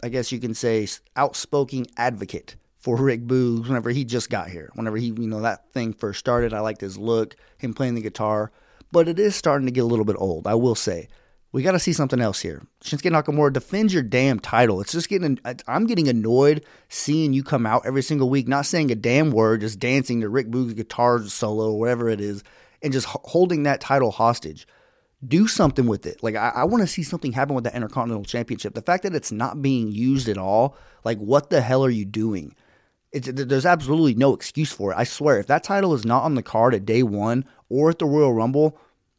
[0.04, 0.86] I guess you can say,
[1.16, 4.70] outspoken advocate for Rick Boogs whenever he just got here.
[4.74, 8.02] Whenever he, you know, that thing first started, I liked his look, him playing the
[8.02, 8.52] guitar.
[8.92, 11.08] But it is starting to get a little bit old, I will say
[11.54, 12.66] we got to see something else here.
[12.82, 14.80] Shinsuke Nakamura defends your damn title.
[14.80, 15.38] It's just getting,
[15.68, 19.60] I'm getting annoyed seeing you come out every single week, not saying a damn word,
[19.60, 22.42] just dancing to Rick Boog's guitar solo, whatever it is,
[22.82, 24.66] and just holding that title hostage.
[25.26, 26.22] Do something with it.
[26.22, 28.74] Like, I, I want to see something happen with the Intercontinental Championship.
[28.74, 32.04] The fact that it's not being used at all, like, what the hell are you
[32.04, 32.54] doing?
[33.12, 34.96] It's, there's absolutely no excuse for it.
[34.98, 38.00] I swear, if that title is not on the card at day one or at
[38.00, 38.76] the Royal Rumble,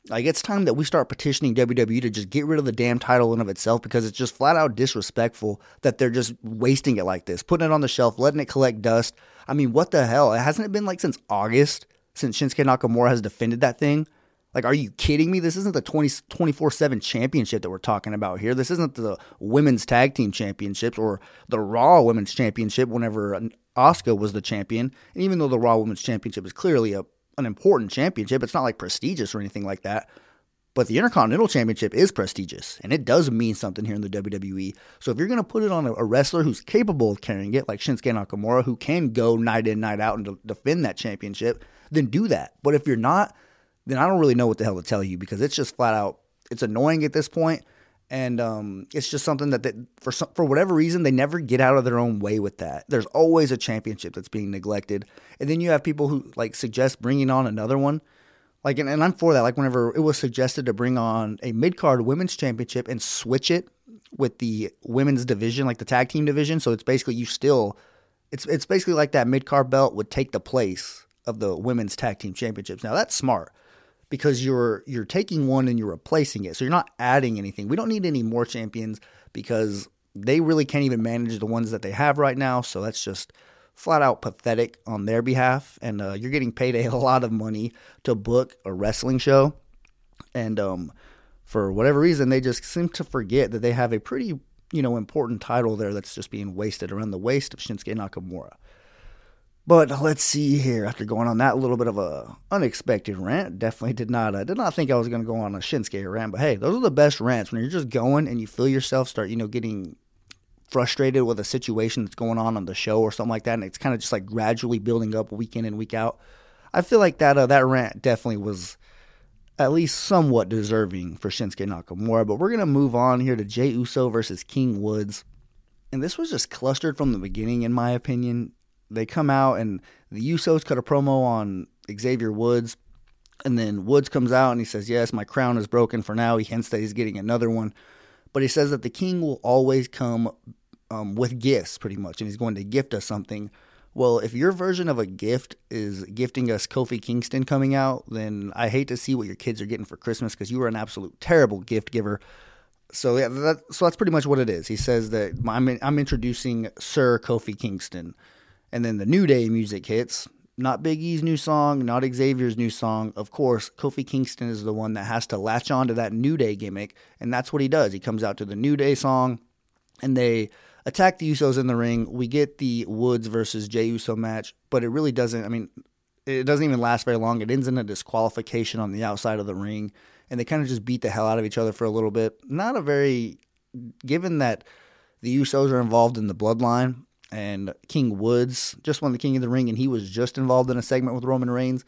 [0.09, 2.99] like it's time that we start petitioning WWE to just get rid of the damn
[2.99, 7.05] title in of itself because it's just flat out disrespectful that they're just wasting it
[7.05, 9.15] like this, putting it on the shelf, letting it collect dust.
[9.47, 10.33] I mean, what the hell?
[10.33, 14.07] It hasn't it been like since August since Shinsuke Nakamura has defended that thing?
[14.55, 15.39] Like, are you kidding me?
[15.39, 18.55] This isn't the 24 7 championship that we're talking about here.
[18.55, 23.39] This isn't the women's tag team championships or the Raw women's championship whenever
[23.77, 24.91] Asuka was the champion.
[25.13, 27.03] And even though the Raw women's championship is clearly a
[27.37, 28.43] an important championship.
[28.43, 30.09] It's not like prestigious or anything like that.
[30.73, 34.75] But the Intercontinental Championship is prestigious and it does mean something here in the WWE.
[34.99, 37.69] So if you're going to put it on a, wrestler who's capable of carrying it,
[37.69, 42.07] like Shinsuke Nakamura, who can go night in, night out and defend that championship, then
[42.07, 42.55] do that.
[42.61, 43.33] But if you're not,
[43.85, 45.93] then I don't really know what the hell to tell you because it's just flat
[45.93, 46.19] out,
[46.51, 47.63] it's annoying at this point
[48.09, 51.59] and um, it's just something that they, for some, for whatever reason they never get
[51.59, 52.85] out of their own way with that.
[52.87, 55.05] There's always a championship that's being neglected,
[55.39, 58.01] and then you have people who like suggest bringing on another one.
[58.63, 59.41] Like, and, and I'm for that.
[59.41, 63.51] Like, whenever it was suggested to bring on a mid card women's championship and switch
[63.51, 63.67] it
[64.15, 67.77] with the women's division, like the tag team division, so it's basically you still,
[68.31, 71.95] it's it's basically like that mid card belt would take the place of the women's
[71.95, 72.83] tag team championships.
[72.83, 73.51] Now that's smart
[74.09, 76.55] because you're you're taking one and you're replacing it.
[76.55, 77.67] So you're not adding anything.
[77.67, 78.99] We don't need any more champions
[79.33, 82.61] because they really can't even manage the ones that they have right now.
[82.61, 83.33] So that's just
[83.73, 85.77] flat out pathetic on their behalf.
[85.81, 89.55] And uh, you're getting paid a lot of money to book a wrestling show,
[90.33, 90.91] and um,
[91.43, 94.39] for whatever reason, they just seem to forget that they have a pretty
[94.71, 98.53] you know important title there that's just being wasted around the waist of Shinsuke Nakamura.
[99.67, 100.85] But let's see here.
[100.85, 104.57] After going on that little bit of a unexpected rant, definitely did not uh, did
[104.57, 106.31] not think I was going to go on a Shinsuke rant.
[106.31, 109.09] But hey, those are the best rants when you're just going and you feel yourself
[109.09, 109.95] start, you know, getting
[110.69, 113.63] frustrated with a situation that's going on on the show or something like that, and
[113.63, 116.19] it's kind of just like gradually building up week in and week out.
[116.71, 118.77] I feel like that uh, that rant definitely was
[119.57, 122.27] at least somewhat deserving for Shinsuke Nakamura.
[122.27, 125.23] But we're gonna move on here to Jey Uso versus King Woods,
[125.91, 128.51] and this was just clustered from the beginning, in my opinion
[128.89, 132.77] they come out and the Usos cut a promo on Xavier Woods.
[133.43, 136.37] And then Woods comes out and he says, Yes, my crown is broken for now.
[136.37, 137.73] He hints that he's getting another one.
[138.33, 140.31] But he says that the king will always come
[140.91, 143.49] um, with gifts, pretty much, and he's going to gift us something.
[143.93, 148.51] Well, if your version of a gift is gifting us Kofi Kingston coming out, then
[148.53, 150.75] I hate to see what your kids are getting for Christmas because you are an
[150.75, 152.19] absolute terrible gift giver.
[152.91, 154.67] So yeah, that, so that's pretty much what it is.
[154.67, 158.15] He says that I'm I'm introducing Sir Kofi Kingston,
[158.71, 160.27] and then the New Day music hits.
[160.57, 163.11] Not Big E's new song, not Xavier's new song.
[163.17, 166.37] Of course, Kofi Kingston is the one that has to latch on to that New
[166.37, 167.91] Day gimmick, and that's what he does.
[167.91, 169.39] He comes out to the New Day song,
[170.01, 170.49] and they
[170.85, 172.09] attack the Usos in the ring.
[172.09, 175.43] We get the Woods versus Jey Uso match, but it really doesn't.
[175.43, 175.69] I mean,
[176.25, 177.41] it doesn't even last very long.
[177.41, 179.91] It ends in a disqualification on the outside of the ring,
[180.29, 182.11] and they kind of just beat the hell out of each other for a little
[182.11, 182.39] bit.
[182.45, 183.39] Not a very,
[184.05, 184.63] given that
[185.21, 189.41] the Usos are involved in the bloodline, and King Woods just won the King of
[189.41, 191.85] the Ring, and he was just involved in a segment with Roman Reigns.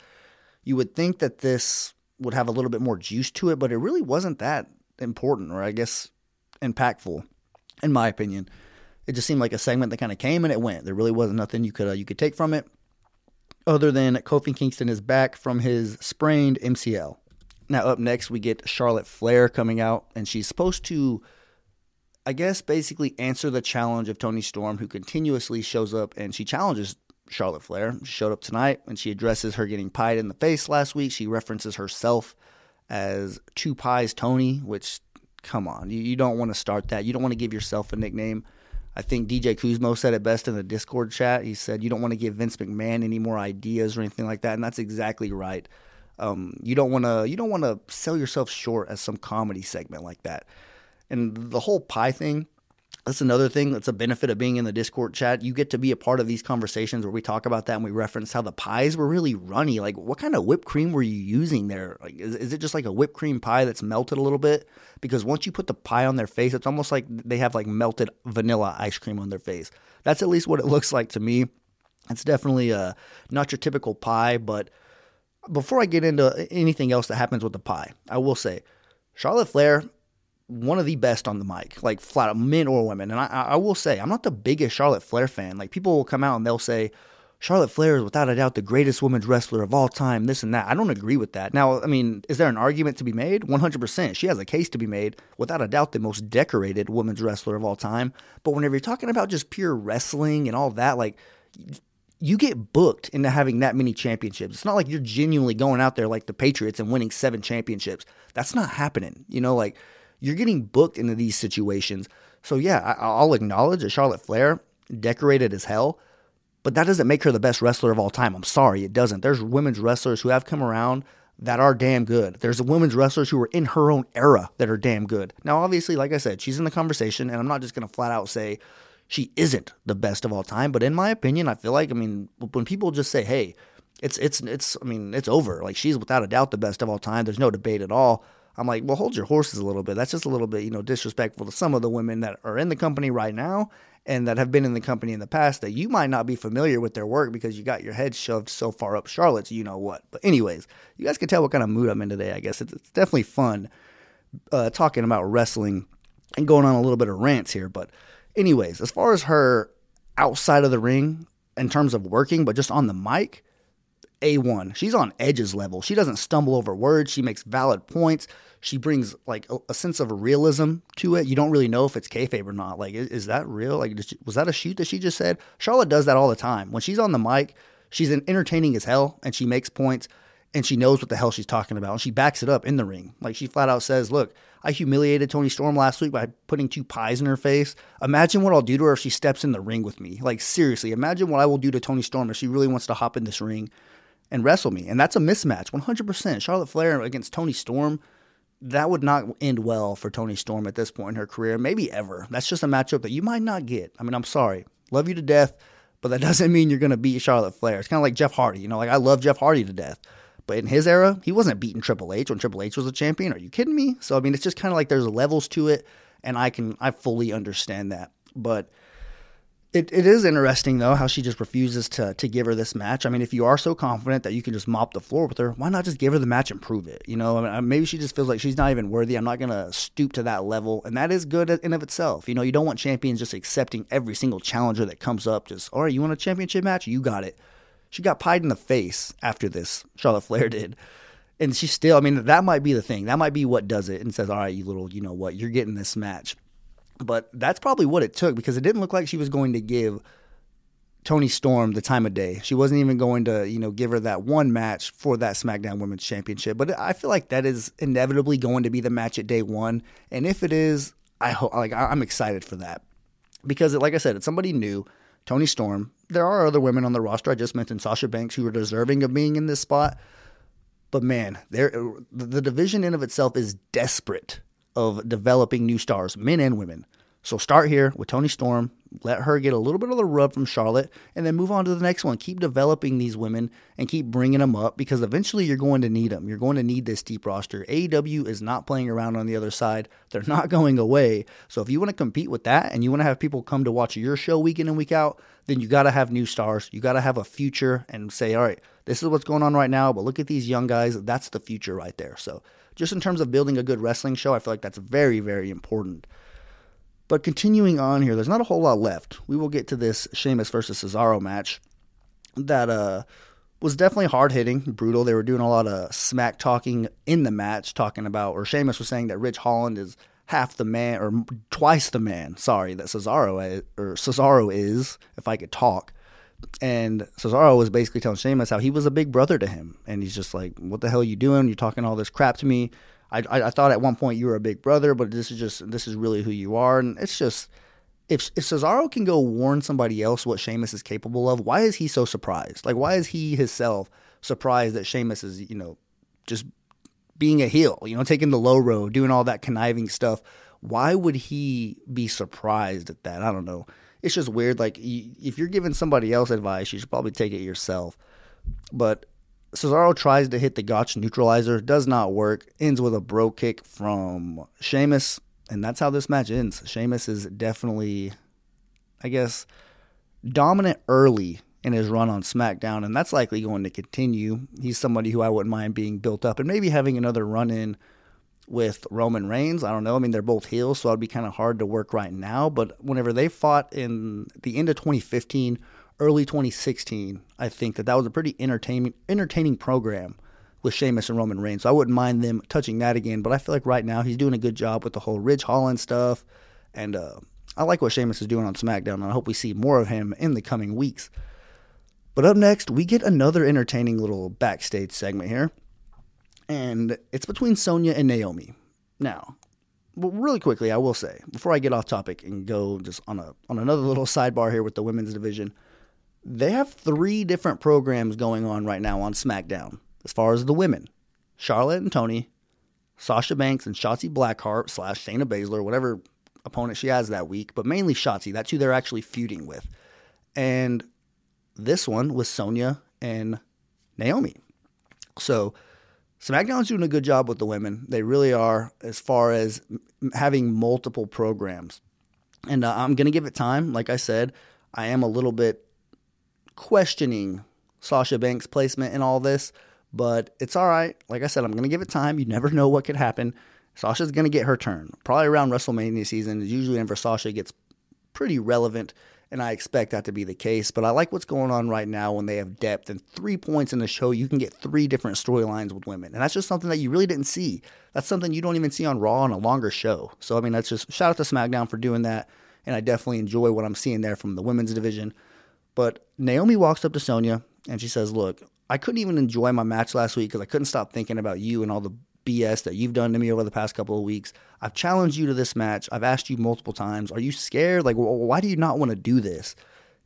[0.63, 3.71] You would think that this would have a little bit more juice to it, but
[3.71, 4.67] it really wasn't that
[4.99, 6.09] important, or I guess
[6.61, 7.25] impactful,
[7.83, 8.49] in my opinion.
[9.05, 10.83] It just seemed like a segment that kind of came and it went.
[10.83, 12.67] There really wasn't nothing you could uh, you could take from it,
[13.65, 17.17] other than Kofi Kingston is back from his sprained MCL.
[17.69, 21.21] Now up next we get Charlotte Flair coming out, and she's supposed to,
[22.27, 26.43] I guess, basically answer the challenge of Toni Storm, who continuously shows up and she
[26.43, 26.97] challenges
[27.29, 27.95] Charlotte Flair.
[28.03, 31.13] She showed up tonight and she addresses her getting pied in the face last week.
[31.13, 32.35] She references herself
[32.89, 34.99] as Two Pies Toni, which
[35.41, 37.05] come on, you, you don't want to start that.
[37.05, 38.43] You don't want to give yourself a nickname.
[38.93, 41.45] I think DJ Kuzmo said it best in the Discord chat.
[41.45, 44.41] He said, You don't want to give Vince McMahon any more ideas or anything like
[44.41, 44.55] that.
[44.55, 45.65] And that's exactly right.
[46.19, 49.61] Um, you don't want to you don't want to sell yourself short as some comedy
[49.61, 50.45] segment like that.
[51.09, 52.47] And the whole pie thing,
[53.07, 55.41] that's another thing that's a benefit of being in the Discord chat.
[55.41, 57.83] You get to be a part of these conversations where we talk about that and
[57.83, 59.79] we reference how the pies were really runny.
[59.79, 61.95] Like, what kind of whipped cream were you using there?
[62.01, 64.67] Like, is, is it just like a whipped cream pie that's melted a little bit?
[64.99, 67.65] Because once you put the pie on their face, it's almost like they have like
[67.65, 69.71] melted vanilla ice cream on their face.
[70.03, 71.45] That's at least what it looks like to me.
[72.09, 72.93] It's definitely uh,
[73.31, 74.69] not your typical pie, but
[75.49, 78.63] before I get into anything else that happens with the pie, I will say
[79.13, 79.85] Charlotte Flair
[80.47, 83.11] one of the best on the mic, like flat out, men or women.
[83.11, 85.57] And I, I will say, I'm not the biggest Charlotte Flair fan.
[85.57, 86.91] Like people will come out and they'll say,
[87.39, 90.53] Charlotte Flair is without a doubt the greatest women's wrestler of all time, this and
[90.55, 90.67] that.
[90.67, 91.53] I don't agree with that.
[91.53, 93.43] Now, I mean, is there an argument to be made?
[93.43, 94.15] 100%.
[94.15, 95.17] She has a case to be made.
[95.37, 98.11] Without a doubt, the most decorated women's wrestler of all time.
[98.43, 101.17] But whenever you're talking about just pure wrestling and all that, like,
[102.19, 104.55] you get booked into having that many championships.
[104.55, 108.03] It's not like you're genuinely going out there like the Patriots and winning seven championships.
[108.33, 109.25] That's not happening.
[109.29, 109.77] You know, like,
[110.19, 112.07] you're getting booked into these situations.
[112.43, 114.61] So yeah, I, will acknowledge that Charlotte Flair
[114.99, 115.99] decorated as hell,
[116.63, 118.35] but that doesn't make her the best wrestler of all time.
[118.35, 119.21] I'm sorry, it doesn't.
[119.21, 121.03] There's women's wrestlers who have come around
[121.39, 122.37] that are damn good.
[122.39, 125.33] There's women's wrestlers who are in her own era that are damn good.
[125.43, 127.93] Now, obviously, like I said, she's in the conversation, and I'm not just going to
[127.93, 128.59] flat out say
[129.07, 130.71] she isn't the best of all time.
[130.71, 133.55] But in my opinion, I feel like I mean when people just say, "Hey,"
[134.01, 135.61] it's it's it's I mean it's over.
[135.63, 137.25] Like she's without a doubt the best of all time.
[137.25, 138.23] There's no debate at all.
[138.57, 139.95] I'm like, well, hold your horses a little bit.
[139.95, 142.57] That's just a little bit, you know, disrespectful to some of the women that are
[142.57, 143.69] in the company right now
[144.05, 146.35] and that have been in the company in the past that you might not be
[146.35, 149.63] familiar with their work because you got your head shoved so far up Charlotte's, you
[149.63, 150.03] know what.
[150.11, 152.31] But anyways, you guys can tell what kind of mood I'm in today.
[152.31, 153.69] I guess it's, it's definitely fun
[154.51, 155.85] uh, talking about wrestling
[156.35, 157.69] and going on a little bit of rants here.
[157.69, 157.91] But
[158.35, 159.69] anyways, as far as her
[160.17, 163.43] outside of the ring in terms of working, but just on the mic,
[164.21, 164.75] a1.
[164.75, 165.81] She's on Edge's level.
[165.81, 167.11] She doesn't stumble over words.
[167.11, 168.27] She makes valid points
[168.59, 171.27] she brings like a, a, sense of realism to it.
[171.27, 172.79] You don't really know if it's kayfabe or not.
[172.79, 173.77] Like, is, is that real?
[173.77, 175.37] Like, she, was that a shoot that she just said?
[175.57, 176.71] Charlotte does that all the time.
[176.71, 177.55] When she's on the mic,
[177.89, 180.07] she's entertaining as hell, and she makes points,
[180.53, 182.77] and she knows what the hell she's talking about, and she backs it up in
[182.77, 183.13] the ring.
[183.21, 186.83] Like she flat out says, "Look, I humiliated Toni Storm last week by putting two
[186.83, 187.75] pies in her face.
[188.01, 190.19] Imagine what I'll do to her if she steps in the ring with me.
[190.21, 192.93] Like seriously, imagine what I will do to Toni Storm if she really wants to
[192.93, 193.69] hop in this ring."
[194.29, 194.87] And wrestle me.
[194.87, 196.41] And that's a mismatch, 100%.
[196.41, 197.99] Charlotte Flair against Toni Storm
[198.61, 201.91] that would not end well for Toni Storm at this point in her career, maybe
[201.91, 202.27] ever.
[202.29, 203.93] That's just a matchup that you might not get.
[203.99, 204.65] I mean, I'm sorry.
[204.91, 205.53] Love you to death,
[206.01, 207.79] but that doesn't mean you're going to beat Charlotte Flair.
[207.79, 208.59] It's kind of like Jeff Hardy.
[208.59, 209.99] You know, like I love Jeff Hardy to death.
[210.47, 213.33] But in his era, he wasn't beating Triple H when Triple H was a champion.
[213.33, 213.97] Are you kidding me?
[213.99, 215.85] So I mean, it's just kind of like there's levels to it,
[216.23, 218.11] and I can I fully understand that.
[218.33, 218.69] But
[219.73, 223.05] It, it is interesting though how she just refuses to to give her this match.
[223.05, 225.37] I mean, if you are so confident that you can just mop the floor with
[225.39, 227.03] her, why not just give her the match and prove it?
[227.05, 229.15] You know, I mean, maybe she just feels like she's not even worthy.
[229.15, 232.29] I'm not gonna stoop to that level, and that is good in of itself.
[232.29, 235.47] You know, you don't want champions just accepting every single challenger that comes up.
[235.47, 236.87] Just all right, you want a championship match?
[236.87, 237.37] You got it.
[237.89, 239.83] She got pied in the face after this.
[239.95, 240.77] Charlotte Flair did.
[241.39, 243.05] And she still, I mean, that might be the thing.
[243.05, 245.35] That might be what does it and says, all right, you little, you know what,
[245.35, 246.35] you're getting this match.
[246.99, 249.61] But that's probably what it took because it didn't look like she was going to
[249.61, 250.01] give
[251.03, 252.41] Toni Storm the time of day.
[252.43, 255.79] She wasn't even going to, you know, give her that one match for that SmackDown
[255.79, 256.57] Women's Championship.
[256.57, 259.83] But I feel like that is inevitably going to be the match at day one.
[260.11, 262.81] And if it is, I hope, like, I'm excited for that
[263.45, 264.85] because, like I said, it's somebody new.
[265.25, 265.91] Toni Storm.
[266.09, 267.31] There are other women on the roster.
[267.31, 269.97] I just mentioned Sasha Banks who are deserving of being in this spot.
[270.89, 271.69] But man, there
[272.11, 274.39] the division in of itself is desperate
[274.77, 276.85] of developing new stars, men and women.
[277.23, 278.71] So start here with Toni Storm,
[279.03, 281.65] let her get a little bit of the rub from Charlotte, and then move on
[281.65, 282.15] to the next one.
[282.17, 286.11] Keep developing these women and keep bringing them up because eventually you're going to need
[286.11, 286.29] them.
[286.29, 287.65] You're going to need this deep roster.
[287.67, 289.89] AEW is not playing around on the other side.
[290.11, 291.25] They're not going away.
[291.47, 293.63] So if you want to compete with that and you want to have people come
[293.63, 296.27] to watch your show week in and week out, then you got to have new
[296.27, 296.69] stars.
[296.71, 299.53] You got to have a future and say, all right, this is what's going on
[299.53, 301.01] right now, but look at these young guys.
[301.01, 302.15] That's the future right there.
[302.15, 302.41] So,
[302.77, 305.49] just in terms of building a good wrestling show, I feel like that's very, very
[305.49, 306.05] important.
[307.07, 309.19] But continuing on here, there's not a whole lot left.
[309.27, 311.59] We will get to this Sheamus versus Cesaro match
[312.35, 313.03] that uh,
[313.61, 315.03] was definitely hard hitting, brutal.
[315.03, 318.77] They were doing a lot of smack talking in the match, talking about, or Sheamus
[318.77, 322.37] was saying that Ridge Holland is half the man or twice the man.
[322.37, 325.93] Sorry, that Cesaro or Cesaro is, if I could talk.
[326.61, 329.77] And Cesaro was basically telling Sheamus how he was a big brother to him.
[329.87, 331.47] And he's just like, what the hell are you doing?
[331.47, 332.71] You're talking all this crap to me.
[333.11, 335.39] I, I, I, thought at one point you were a big brother, but this is
[335.39, 336.79] just, this is really who you are.
[336.79, 337.49] And it's just,
[338.09, 341.75] if, if Cesaro can go warn somebody else what Sheamus is capable of, why is
[341.75, 342.65] he so surprised?
[342.65, 343.89] Like, why is he himself
[344.21, 345.77] surprised that Sheamus is, you know,
[346.25, 346.45] just
[347.17, 350.21] being a heel, you know, taking the low road, doing all that conniving stuff?
[350.59, 353.21] Why would he be surprised at that?
[353.21, 353.67] I don't know
[354.01, 354.59] it's just weird.
[354.59, 357.97] Like if you're giving somebody else advice, you should probably take it yourself.
[358.71, 359.05] But
[359.55, 363.63] Cesaro tries to hit the Gotch neutralizer, does not work, ends with a bro kick
[363.65, 366.61] from Sheamus, and that's how this match ends.
[366.65, 368.11] Sheamus is definitely,
[369.01, 369.45] I guess,
[370.27, 374.47] dominant early in his run on SmackDown, and that's likely going to continue.
[374.61, 377.77] He's somebody who I wouldn't mind being built up and maybe having another run in
[378.47, 379.63] with Roman Reigns.
[379.63, 379.95] I don't know.
[379.95, 382.49] I mean, they're both heels, so it'd be kind of hard to work right now.
[382.49, 385.59] But whenever they fought in the end of 2015,
[385.99, 390.15] early 2016, I think that that was a pretty entertaining entertaining program
[390.63, 391.63] with Sheamus and Roman Reigns.
[391.63, 393.21] So I wouldn't mind them touching that again.
[393.21, 395.43] But I feel like right now he's doing a good job with the whole Ridge
[395.43, 396.25] Holland stuff,
[396.73, 397.19] and uh,
[397.55, 399.89] I like what Sheamus is doing on SmackDown, and I hope we see more of
[399.89, 401.09] him in the coming weeks.
[402.15, 405.51] But up next, we get another entertaining little backstage segment here
[406.49, 408.53] and it's between Sonya and Naomi.
[408.99, 409.35] Now,
[409.95, 413.33] really quickly, I will say before I get off topic and go just on a
[413.49, 415.53] on another little sidebar here with the women's division,
[416.23, 420.53] they have three different programs going on right now on SmackDown as far as the
[420.53, 420.87] women:
[421.35, 422.29] Charlotte and Toni,
[422.97, 425.99] Sasha Banks and Shotzi Blackheart slash Shayna Baszler, whatever
[426.45, 428.31] opponent she has that week, but mainly Shotzi.
[428.31, 429.67] That's who they're actually feuding with,
[430.35, 430.83] and
[431.55, 433.39] this one was Sonya and
[433.97, 434.35] Naomi.
[435.19, 435.53] So
[436.19, 437.85] SmackDown's doing a good job with the women.
[437.87, 439.61] They really are, as far as
[440.13, 441.81] having multiple programs.
[442.47, 443.73] And uh, I'm going to give it time.
[443.73, 444.33] Like I said,
[444.73, 445.65] I am a little bit
[446.55, 447.43] questioning
[447.79, 449.53] Sasha Banks' placement in all this,
[449.93, 450.95] but it's all right.
[451.07, 452.19] Like I said, I'm going to give it time.
[452.19, 453.33] You never know what could happen.
[453.75, 454.91] Sasha's going to get her turn.
[455.03, 457.53] Probably around WrestleMania season is usually when Sasha gets
[458.13, 458.93] pretty relevant
[459.31, 460.71] and I expect that to be the case.
[460.71, 463.73] But I like what's going on right now when they have depth and three points
[463.73, 464.11] in the show.
[464.11, 467.07] You can get three different storylines with women, and that's just something that you really
[467.07, 467.61] didn't see.
[467.93, 470.11] That's something you don't even see on Raw on a longer show.
[470.19, 472.29] So I mean, that's just shout out to SmackDown for doing that,
[472.65, 475.13] and I definitely enjoy what I'm seeing there from the women's division.
[475.75, 479.63] But Naomi walks up to Sonya and she says, "Look, I couldn't even enjoy my
[479.63, 481.93] match last week because I couldn't stop thinking about you and all the
[482.27, 484.33] BS that you've done to me over the past couple of weeks.
[484.61, 485.87] I've challenged you to this match.
[485.91, 487.11] I've asked you multiple times.
[487.11, 487.85] Are you scared?
[487.85, 489.55] Like, why do you not want to do this?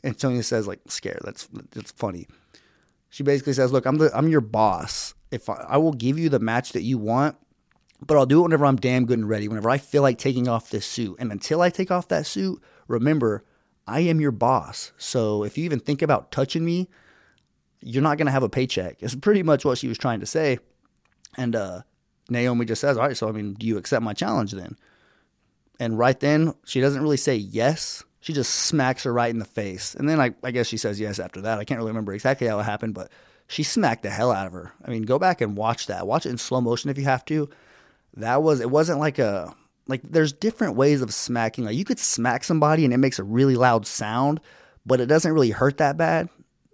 [0.04, 1.22] And Sonya says, like, scared.
[1.24, 2.28] That's that's funny.
[3.10, 5.14] She basically says, look, I'm the I'm your boss.
[5.32, 7.38] If I, I will give you the match that you want,
[8.06, 9.48] but I'll do it whenever I'm damn good and ready.
[9.48, 12.62] Whenever I feel like taking off this suit, and until I take off that suit,
[12.88, 13.44] remember,
[13.88, 14.92] I am your boss.
[14.98, 16.90] So if you even think about touching me,
[17.82, 18.98] you're not gonna have a paycheck.
[19.02, 20.60] It's pretty much what she was trying to say.
[21.38, 21.82] And uh,
[22.30, 24.78] Naomi just says, All right, so I mean, do you accept my challenge then?
[25.80, 29.46] And right then, she doesn't really say yes, She just smacks her right in the
[29.46, 29.96] face.
[29.96, 31.58] And then I, I guess she says yes after that.
[31.58, 33.12] I can't really remember exactly how it happened, but
[33.48, 34.72] she smacked the hell out of her.
[34.86, 36.06] I mean, go back and watch that.
[36.06, 37.50] Watch it in slow motion if you have to.
[38.16, 39.54] That was, it wasn't like a,
[39.88, 41.66] like there's different ways of smacking.
[41.66, 44.40] Like you could smack somebody and it makes a really loud sound,
[44.86, 46.30] but it doesn't really hurt that bad.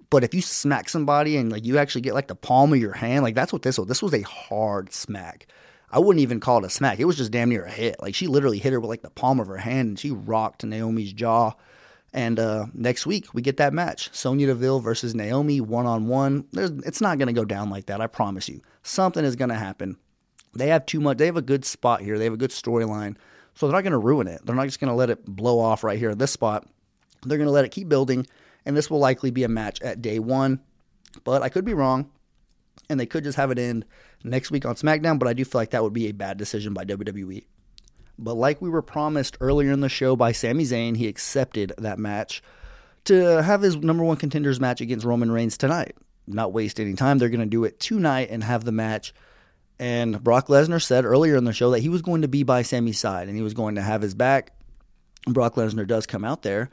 [0.09, 2.93] But if you smack somebody and like you actually get like the palm of your
[2.93, 3.87] hand, like that's what this was.
[3.87, 5.47] This was a hard smack.
[5.89, 6.99] I wouldn't even call it a smack.
[6.99, 8.01] It was just damn near a hit.
[8.01, 10.63] Like she literally hit her with like the palm of her hand and she rocked
[10.63, 11.53] Naomi's jaw.
[12.13, 16.45] And uh, next week we get that match: Sonya Deville versus Naomi one on one.
[16.53, 18.01] It's not going to go down like that.
[18.01, 18.61] I promise you.
[18.83, 19.97] Something is going to happen.
[20.53, 21.17] They have too much.
[21.17, 22.17] They have a good spot here.
[22.17, 23.17] They have a good storyline,
[23.53, 24.41] so they're not going to ruin it.
[24.45, 26.65] They're not just going to let it blow off right here at this spot.
[27.23, 28.25] They're going to let it keep building,
[28.67, 30.59] and this will likely be a match at day one.
[31.23, 32.11] But I could be wrong,
[32.89, 33.85] and they could just have it end
[34.25, 35.17] next week on SmackDown.
[35.17, 37.45] But I do feel like that would be a bad decision by WWE.
[38.19, 41.97] But like we were promised earlier in the show by Sami Zayn, he accepted that
[41.97, 42.43] match
[43.05, 45.95] to have his number one contenders match against Roman Reigns tonight.
[46.27, 47.19] Not waste any time.
[47.19, 49.13] They're going to do it tonight and have the match.
[49.79, 52.63] And Brock Lesnar said earlier in the show that he was going to be by
[52.63, 54.51] Sami's side and he was going to have his back.
[55.25, 56.69] Brock Lesnar does come out there,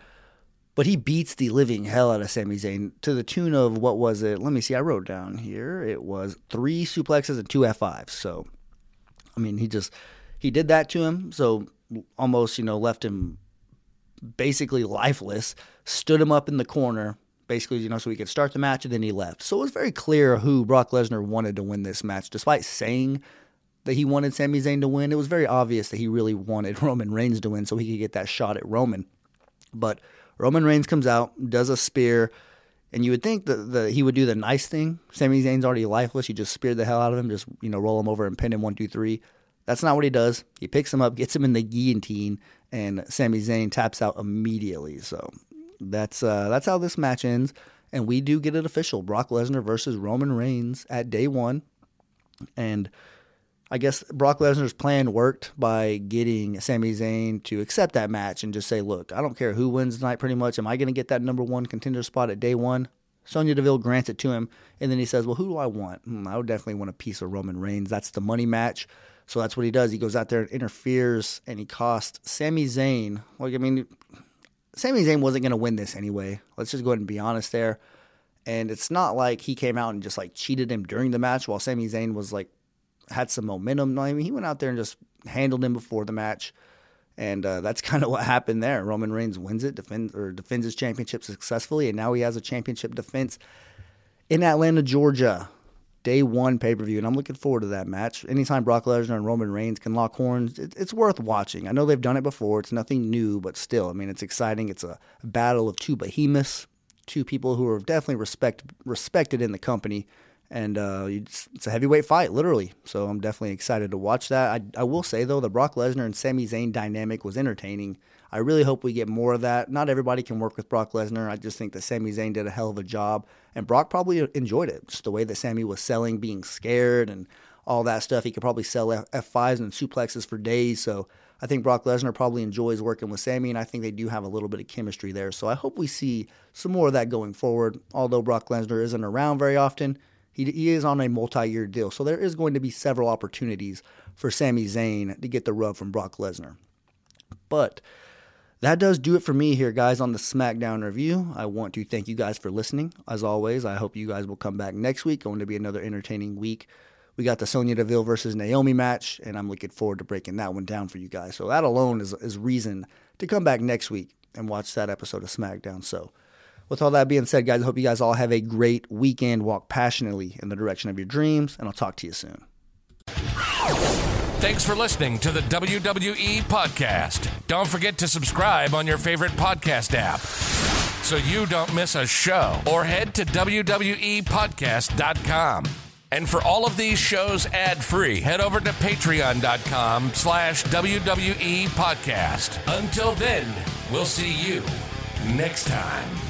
[0.75, 3.99] but he beats the living hell out of Sami Zayn to the tune of what
[3.99, 4.41] was it?
[4.41, 4.75] Let me see.
[4.75, 5.83] I wrote down here.
[5.83, 8.11] It was three suplexes and two F5s.
[8.11, 8.47] So,
[9.37, 9.93] I mean, he just
[10.39, 11.68] he did that to him, so
[12.18, 13.39] almost you know left him
[14.37, 15.55] basically lifeless.
[15.85, 18.85] Stood him up in the corner, basically you know so he could start the match,
[18.85, 19.43] and then he left.
[19.43, 23.22] So it was very clear who Brock Lesnar wanted to win this match, despite saying
[23.85, 25.12] that he wanted Sami Zayn to win.
[25.12, 28.01] It was very obvious that he really wanted Roman Reigns to win, so he could
[28.01, 29.07] get that shot at Roman.
[29.72, 30.01] But
[30.39, 32.30] Roman Reigns comes out, does a spear.
[32.93, 35.01] And you would think that the, he would do the nice thing.
[35.12, 36.28] Sami Zayn's already lifeless.
[36.28, 38.39] You just speared the hell out of him, just you know roll him over and
[38.39, 39.20] pin him one, two, three.
[39.66, 40.45] That's not what he does.
[40.61, 42.39] He picks him up, gets him in the guillotine,
[42.70, 44.99] and Sami Zayn taps out immediately.
[44.99, 45.28] So
[45.80, 47.53] that's uh, that's how this match ends.
[47.93, 51.62] And we do get it official: Brock Lesnar versus Roman Reigns at day one.
[52.57, 52.91] And
[53.75, 58.55] I guess Brock Lesnar's plan worked by getting Sami Zayn to accept that match and
[58.55, 60.20] just say, "Look, I don't care who wins tonight.
[60.20, 62.87] Pretty much, am I going to get that number one contender spot at day one?"
[63.25, 64.49] Sonya Deville grants it to him,
[64.79, 66.03] and then he says, "Well, who do I want?
[66.03, 67.91] Hmm, I would definitely want a piece of Roman Reigns.
[67.91, 68.87] That's the money match."
[69.27, 69.91] So that's what he does.
[69.91, 73.25] He goes out there and interferes, and he costs Sami Zayn.
[73.41, 73.89] Like I mean,
[74.77, 76.41] Sami Zayn wasn't going to win this anyway.
[76.57, 77.81] Let's just go ahead and be honest there.
[78.47, 81.49] And it's not like he came out and just like cheated him during the match
[81.49, 82.51] while Sami Zayn was like
[83.11, 83.99] had some momentum.
[83.99, 84.97] I mean he went out there and just
[85.27, 86.53] handled him before the match,
[87.17, 88.85] and uh, that's kind of what happened there.
[88.85, 92.41] Roman Reigns wins it, defends or defends his championship successfully, and now he has a
[92.41, 93.39] championship defense
[94.31, 95.49] in Atlanta, Georgia
[96.05, 98.25] day one pay per view, and I'm looking forward to that match.
[98.29, 101.67] Anytime Brock Lesnar and Roman Reigns can lock horns, it, it's worth watching.
[101.67, 104.69] I know they've done it before; it's nothing new, but still, I mean, it's exciting.
[104.69, 106.69] It's a battle of two behemoths,
[107.07, 110.07] two people who are definitely respect respected in the company,
[110.55, 112.73] and uh, it's, a heavyweight fight, literally.
[112.85, 114.51] So I'm definitely excited to watch that.
[114.53, 117.99] I, I will say though, the Brock Lesnar and Sami Zayn dynamic was entertaining.
[118.31, 119.69] I really hope we get more of that.
[119.69, 121.29] Not everybody can work with Brock Lesnar.
[121.29, 123.27] I just think that Sami Zayn did a hell of a job,
[123.57, 124.87] and Brock probably enjoyed it.
[124.87, 127.27] Just the way that Sami was selling, being scared, and
[127.67, 128.23] all that stuff.
[128.23, 130.81] He could probably sell F5s and suplexes for days.
[130.81, 131.09] So
[131.43, 134.25] I think Brock Lesnar probably enjoys working with Sami, and I think they do have
[134.25, 135.33] a little bit of chemistry there.
[135.33, 137.81] So I hope we see some more of that going forward.
[137.93, 139.99] Although Brock Lesnar isn't around very often,
[140.35, 141.91] he, he is on a multi year deal.
[141.91, 143.82] So there is going to be several opportunities
[144.14, 146.57] for Sami Zayn to get the rub from Brock Lesnar.
[147.49, 147.80] But
[148.61, 151.32] that does do it for me here, guys, on the SmackDown review.
[151.37, 152.93] I want to thank you guys for listening.
[153.09, 155.22] As always, I hope you guys will come back next week.
[155.22, 156.68] Going to be another entertaining week.
[157.16, 160.53] We got the Sonya Deville versus Naomi match, and I'm looking forward to breaking that
[160.53, 161.37] one down for you guys.
[161.37, 162.87] So that alone is, is reason
[163.18, 165.85] to come back next week and watch that episode of SmackDown.
[165.85, 166.11] So,
[166.75, 169.45] with all that being said, guys, I hope you guys all have a great weekend.
[169.45, 172.45] Walk passionately in the direction of your dreams, and I'll talk to you soon.
[174.41, 177.31] Thanks for listening to the WWE Podcast.
[177.47, 182.61] Don't forget to subscribe on your favorite podcast app so you don't miss a show
[182.70, 185.64] or head to WWEPodcast.com.
[186.11, 192.59] And for all of these shows ad-free, head over to patreon.com slash WWE Podcast.
[192.79, 193.47] Until then,
[193.91, 194.62] we'll see you
[195.35, 196.24] next time.